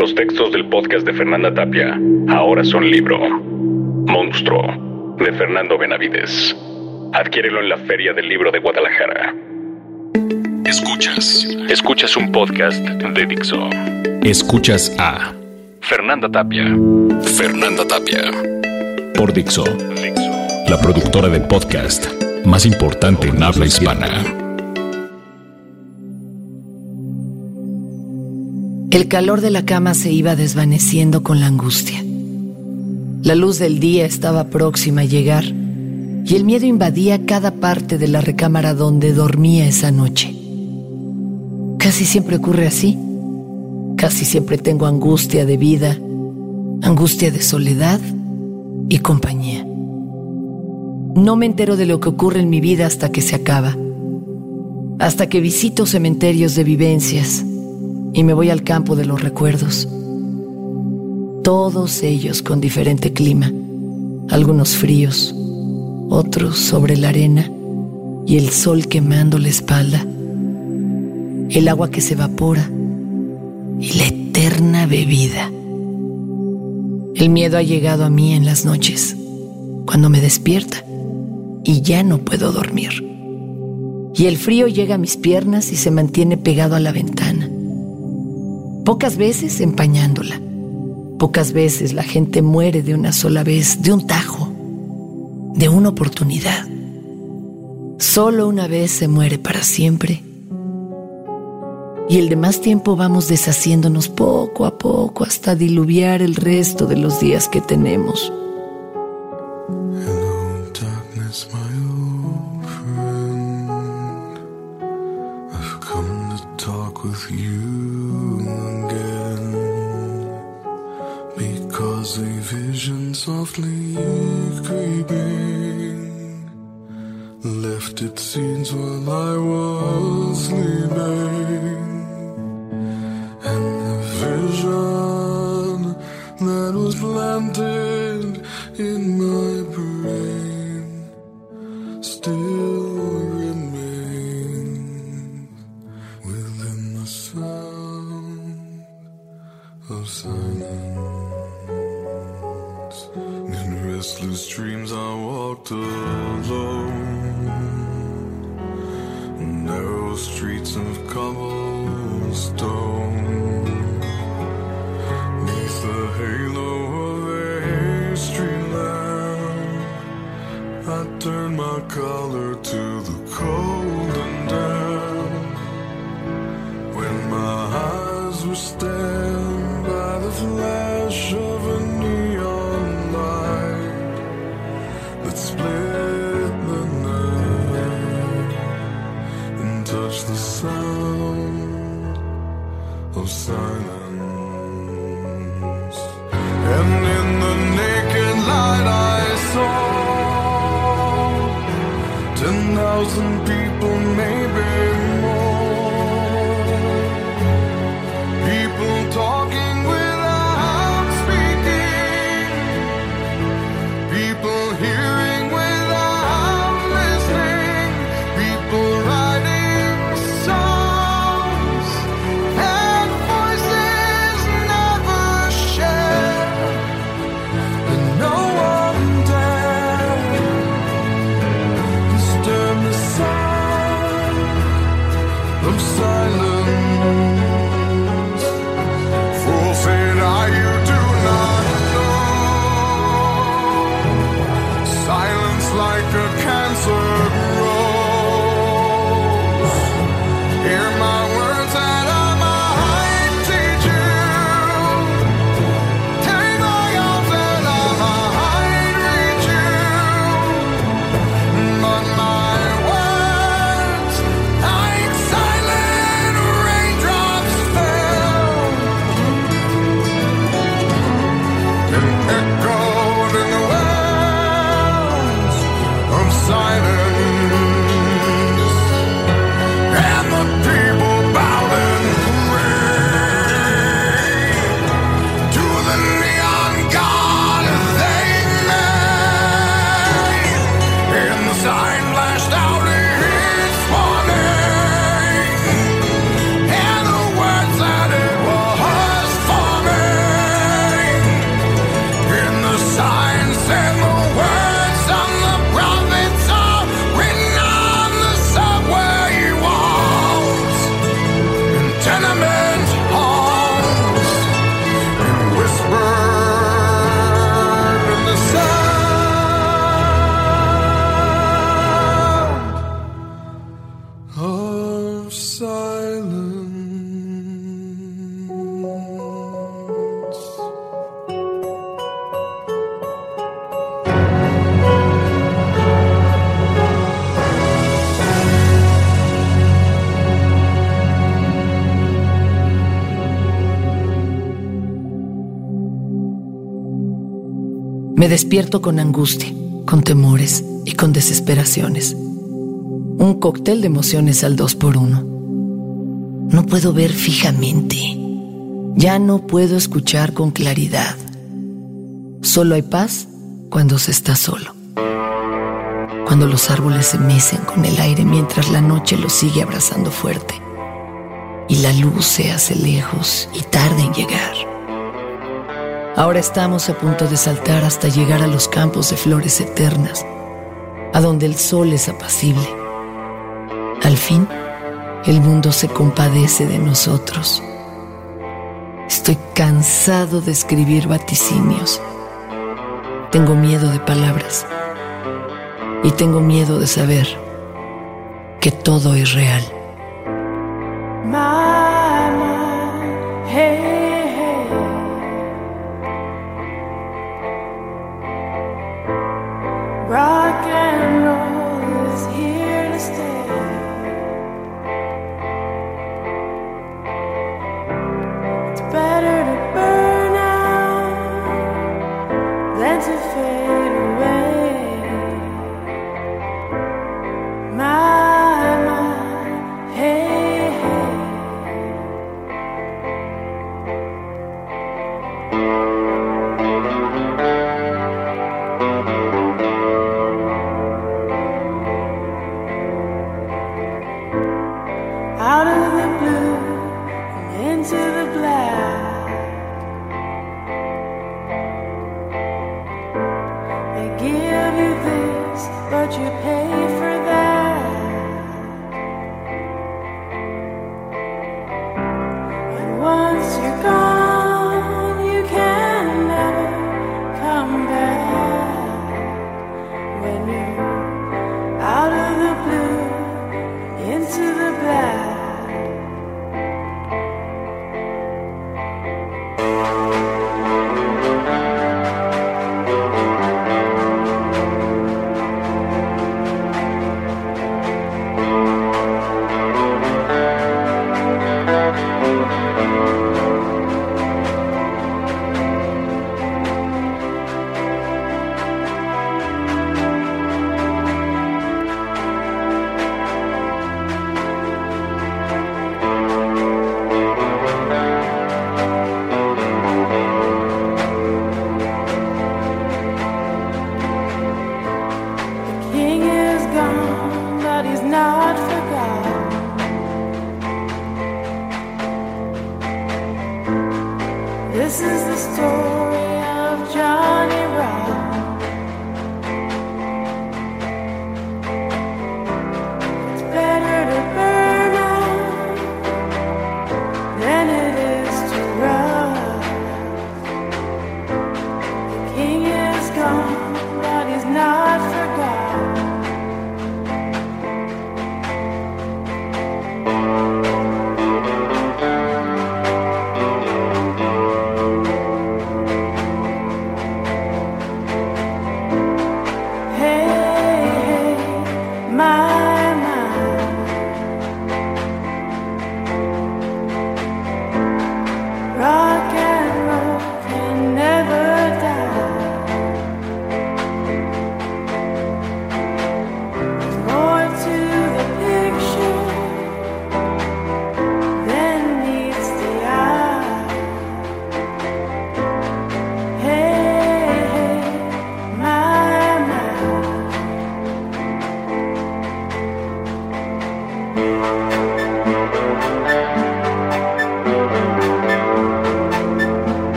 [0.00, 3.18] Los textos del podcast de Fernanda Tapia ahora son libro.
[3.18, 6.56] Monstruo, de Fernando Benavides.
[7.12, 9.34] Adquiérelo en la Feria del Libro de Guadalajara.
[10.64, 11.46] Escuchas.
[11.68, 13.68] Escuchas un podcast de Dixo.
[14.22, 15.34] Escuchas a
[15.82, 16.64] Fernanda Tapia.
[17.36, 18.22] Fernanda Tapia.
[19.14, 19.64] Por Dixo.
[20.70, 22.10] La productora de podcast
[22.46, 24.39] más importante en habla hispana.
[28.90, 32.04] El calor de la cama se iba desvaneciendo con la angustia.
[33.22, 38.08] La luz del día estaba próxima a llegar y el miedo invadía cada parte de
[38.08, 40.34] la recámara donde dormía esa noche.
[41.78, 42.98] Casi siempre ocurre así.
[43.96, 45.96] Casi siempre tengo angustia de vida,
[46.82, 48.00] angustia de soledad
[48.88, 49.64] y compañía.
[51.14, 53.76] No me entero de lo que ocurre en mi vida hasta que se acaba,
[54.98, 57.44] hasta que visito cementerios de vivencias
[58.12, 59.88] y me voy al campo de los recuerdos.
[61.42, 63.52] Todos ellos con diferente clima,
[64.28, 65.34] algunos fríos,
[66.08, 67.50] otros sobre la arena
[68.26, 70.04] y el sol quemando la espalda,
[71.50, 72.70] el agua que se evapora
[73.80, 75.50] y la eterna bebida.
[77.14, 79.16] El miedo ha llegado a mí en las noches,
[79.86, 80.84] cuando me despierta
[81.64, 83.06] y ya no puedo dormir.
[84.14, 87.49] Y el frío llega a mis piernas y se mantiene pegado a la ventana
[88.90, 90.40] pocas veces empañándola.
[91.16, 94.52] Pocas veces la gente muere de una sola vez, de un tajo,
[95.54, 96.66] de una oportunidad.
[98.00, 100.24] Solo una vez se muere para siempre.
[102.08, 107.20] Y el demás tiempo vamos deshaciéndonos poco a poco hasta diluviar el resto de los
[107.20, 108.32] días que tenemos.
[125.10, 126.50] Creeping
[127.62, 131.84] left its scenes while I was sleeping,
[133.50, 135.76] and the vision
[136.48, 138.32] that was planted
[138.88, 139.29] in my
[190.10, 192.18] touched the sound
[193.16, 193.58] of silence.
[196.74, 199.22] And in the naked light I
[199.52, 199.72] saw
[202.40, 204.99] ten thousand people, maybe
[235.70, 236.49] I'm silent.
[348.30, 349.52] Despierto con angustia,
[349.86, 352.14] con temores y con desesperaciones.
[352.14, 355.24] Un cóctel de emociones al dos por uno.
[356.48, 357.96] No puedo ver fijamente.
[358.94, 361.16] Ya no puedo escuchar con claridad.
[362.42, 363.26] Solo hay paz
[363.68, 364.74] cuando se está solo.
[366.24, 370.54] Cuando los árboles se mecen con el aire mientras la noche los sigue abrazando fuerte.
[371.68, 374.69] Y la luz se hace lejos y tarda en llegar.
[376.20, 380.26] Ahora estamos a punto de saltar hasta llegar a los campos de flores eternas,
[381.14, 382.68] a donde el sol es apacible.
[384.02, 384.46] Al fin,
[385.24, 387.62] el mundo se compadece de nosotros.
[389.08, 392.02] Estoy cansado de escribir vaticinios.
[393.30, 394.66] Tengo miedo de palabras
[396.02, 397.26] y tengo miedo de saber
[398.60, 399.64] que todo es real.
[410.10, 410.49] Right.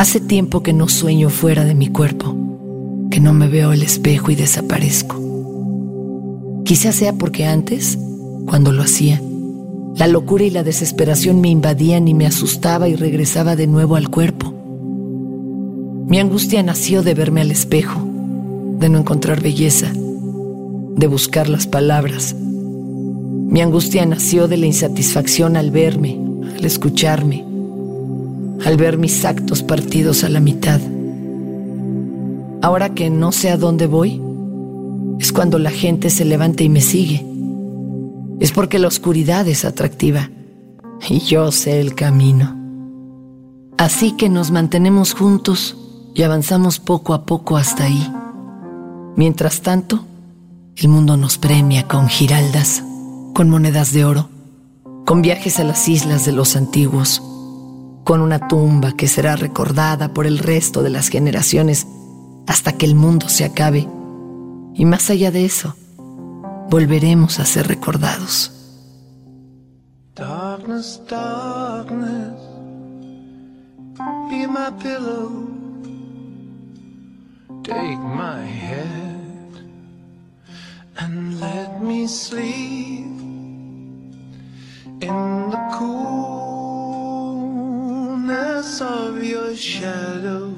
[0.00, 2.34] Hace tiempo que no sueño fuera de mi cuerpo,
[3.10, 5.20] que no me veo al espejo y desaparezco.
[6.64, 7.98] Quizás sea porque antes,
[8.46, 9.20] cuando lo hacía,
[9.96, 14.08] la locura y la desesperación me invadían y me asustaba y regresaba de nuevo al
[14.08, 14.54] cuerpo.
[16.06, 18.00] Mi angustia nació de verme al espejo,
[18.78, 22.34] de no encontrar belleza, de buscar las palabras.
[22.34, 26.18] Mi angustia nació de la insatisfacción al verme,
[26.56, 27.49] al escucharme,
[28.64, 30.80] al ver mis actos partidos a la mitad.
[32.62, 34.20] Ahora que no sé a dónde voy,
[35.18, 37.26] es cuando la gente se levanta y me sigue.
[38.38, 40.30] Es porque la oscuridad es atractiva
[41.08, 42.56] y yo sé el camino.
[43.78, 45.76] Así que nos mantenemos juntos
[46.14, 48.12] y avanzamos poco a poco hasta ahí.
[49.16, 50.04] Mientras tanto,
[50.76, 52.82] el mundo nos premia con giraldas,
[53.34, 54.28] con monedas de oro,
[55.06, 57.22] con viajes a las islas de los antiguos,
[58.04, 61.86] con una tumba que será recordada por el resto de las generaciones
[62.46, 63.88] hasta que el mundo se acabe.
[64.74, 65.74] Y más allá de eso,
[66.68, 68.52] volveremos a ser recordados.
[70.14, 72.34] Darkness, darkness,
[74.28, 75.48] be my pillow.
[77.62, 79.52] Take my head
[80.98, 83.06] and let me sleep
[85.00, 85.58] in the
[88.80, 90.54] of your shadow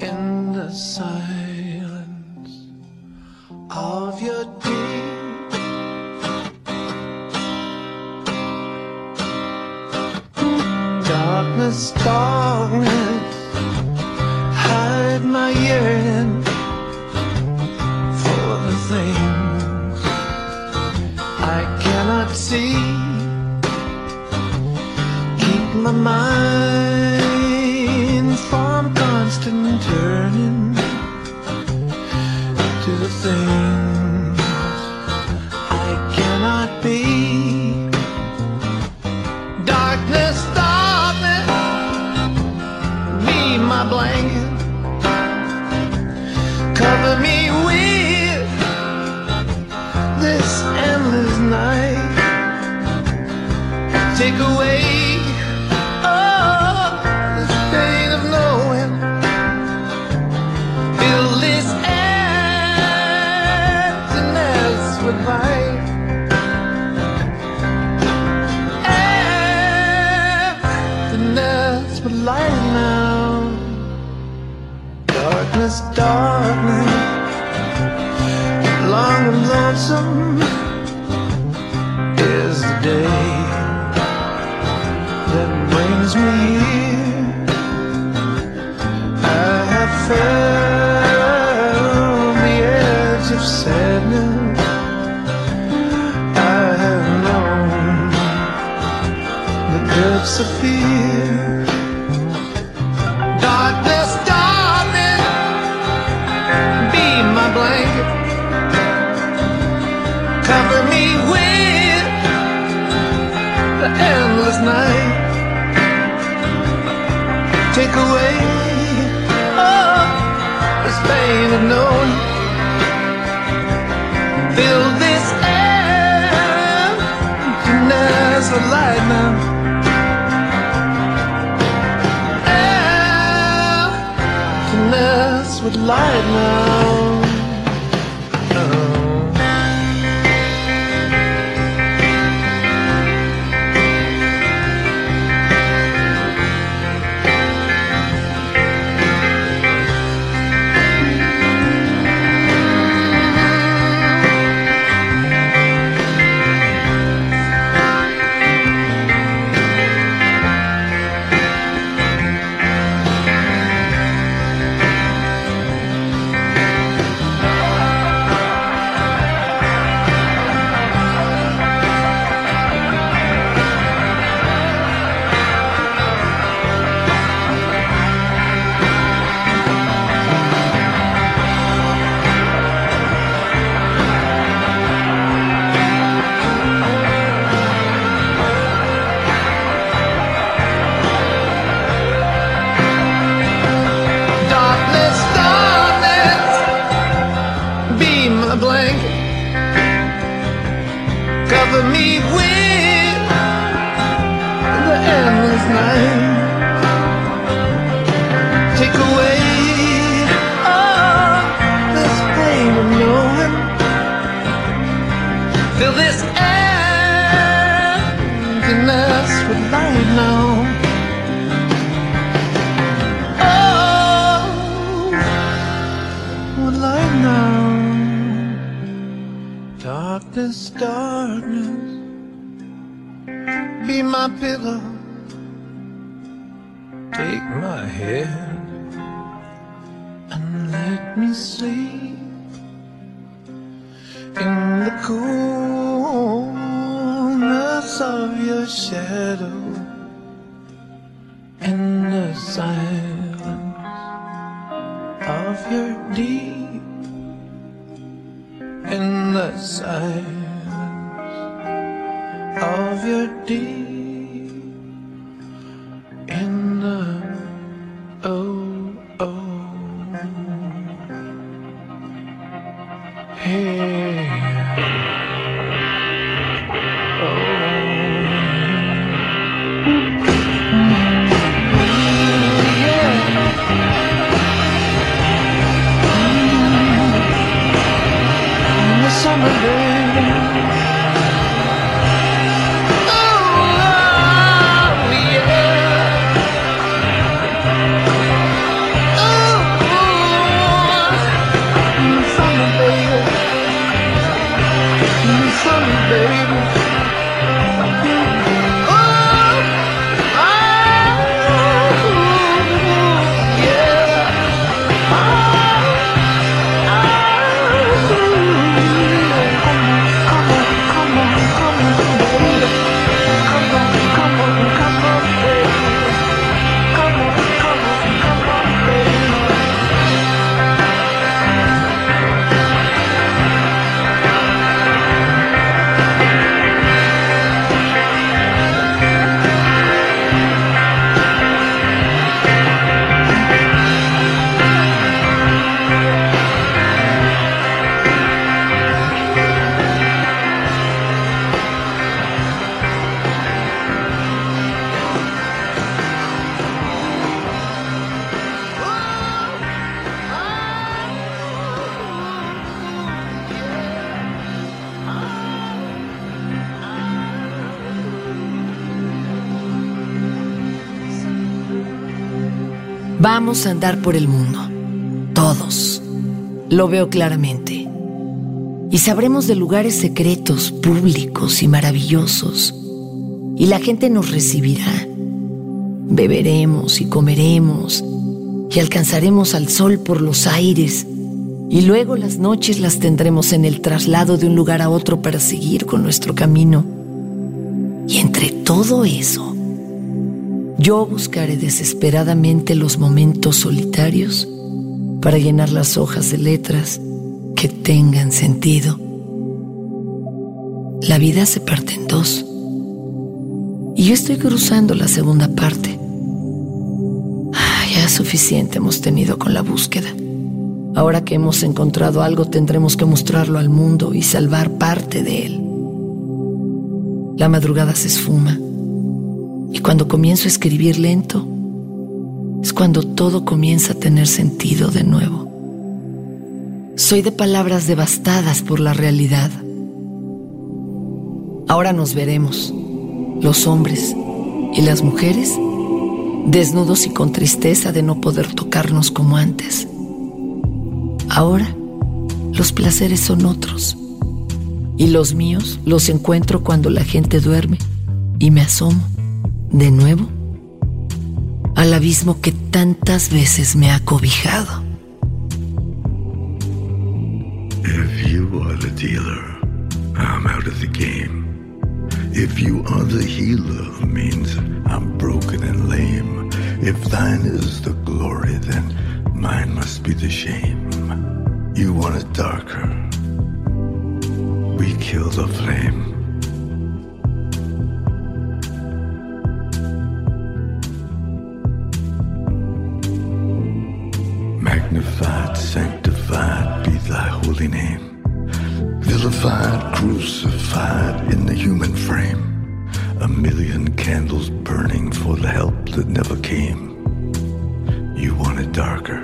[0.00, 2.66] in the silence
[3.70, 5.12] of your deep
[11.06, 13.34] darkness, darkness,
[14.54, 16.42] hide my yearning
[18.22, 20.00] for the things
[21.40, 23.21] I cannot see.
[25.82, 27.22] My mind.
[28.48, 30.74] From constant turning
[32.84, 34.01] to the things
[135.86, 136.81] light now.
[237.92, 238.94] Hand
[240.30, 242.18] and let me sleep
[244.42, 246.40] in the coolness
[248.00, 249.60] of your shadow
[251.60, 253.76] in the silence
[255.28, 256.82] of your deep
[258.90, 260.26] in the silence
[262.62, 263.91] of your deep
[305.22, 306.91] In the summer, baby.
[373.22, 374.58] Vamos a andar por el mundo,
[375.32, 376.02] todos.
[376.68, 377.88] Lo veo claramente.
[378.90, 382.74] Y sabremos de lugares secretos, públicos y maravillosos.
[383.56, 385.06] Y la gente nos recibirá.
[386.08, 388.02] Beberemos y comeremos
[388.68, 391.06] y alcanzaremos al sol por los aires.
[391.70, 395.38] Y luego las noches las tendremos en el traslado de un lugar a otro para
[395.38, 396.84] seguir con nuestro camino.
[398.08, 399.54] Y entre todo eso,
[400.82, 404.48] yo buscaré desesperadamente los momentos solitarios
[405.20, 407.00] para llenar las hojas de letras
[407.54, 408.98] que tengan sentido.
[411.02, 412.44] La vida se parte en dos.
[413.94, 415.96] Y yo estoy cruzando la segunda parte.
[417.54, 420.08] Ah, ya suficiente hemos tenido con la búsqueda.
[420.96, 425.60] Ahora que hemos encontrado algo tendremos que mostrarlo al mundo y salvar parte de él.
[427.36, 428.58] La madrugada se esfuma
[429.72, 431.46] y cuando comienzo a escribir lento
[432.62, 435.50] es cuando todo comienza a tener sentido de nuevo.
[436.96, 439.50] Soy de palabras devastadas por la realidad.
[441.68, 442.72] Ahora nos veremos,
[443.40, 444.14] los hombres
[444.74, 445.52] y las mujeres,
[446.46, 449.88] desnudos y con tristeza de no poder tocarnos como antes.
[451.30, 451.74] Ahora
[452.52, 453.96] los placeres son otros
[454.98, 457.78] y los míos los encuentro cuando la gente duerme
[458.38, 459.00] y me asomo
[459.72, 460.28] de nuevo
[461.74, 464.82] al abismo que tantas veces me ha cobijado.
[467.84, 469.42] If you are the dealer,
[470.14, 471.42] I'm out of the game.
[472.34, 474.56] If you are the healer, means
[474.86, 476.50] I'm broken and lame.
[476.82, 478.94] If thine is the glory, then
[479.34, 480.90] mine must be the shame.
[481.74, 482.86] You want it darker.
[484.76, 486.11] We kill the flame.
[494.92, 498.22] Magnified, sanctified be thy holy name.
[499.00, 502.90] Vilified, crucified in the human frame.
[503.22, 506.90] A million candles burning for the help that never came.
[508.14, 509.22] You want it darker.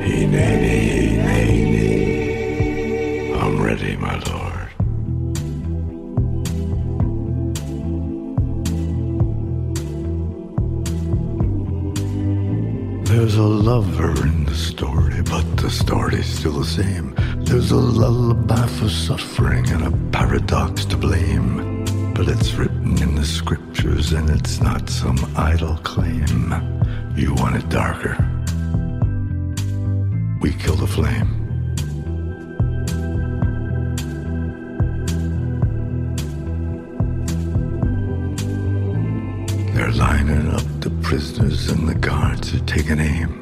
[0.00, 3.34] Hey, nay, nay, nay, nay.
[3.40, 4.41] I'm ready, my lord.
[13.62, 17.14] Lover in the story, but the story's still the same.
[17.44, 21.84] There's a lullaby for suffering and a paradox to blame.
[22.12, 26.52] But it's written in the scriptures and it's not some idle claim.
[27.14, 28.16] You want it darker?
[30.40, 31.30] We kill the flame.
[39.72, 43.41] They're lining up the prisoners and the guards are taking aim.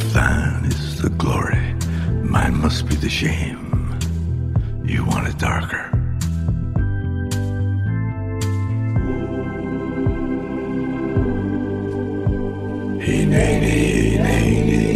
[0.00, 1.74] If thine is the glory,
[2.22, 3.98] mine must be the shame.
[4.84, 5.90] You want it darker.
[13.02, 14.87] Hey, nay,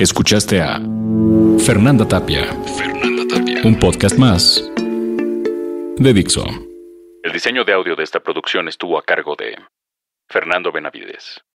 [0.00, 0.80] Escuchaste a
[1.62, 2.46] Fernanda Tapia.
[2.78, 3.60] Fernanda Tapia.
[3.62, 4.64] Un podcast más
[5.98, 6.42] de Dixo.
[7.22, 9.58] El diseño de audio de esta producción estuvo a cargo de
[10.26, 11.42] Fernando Benavides.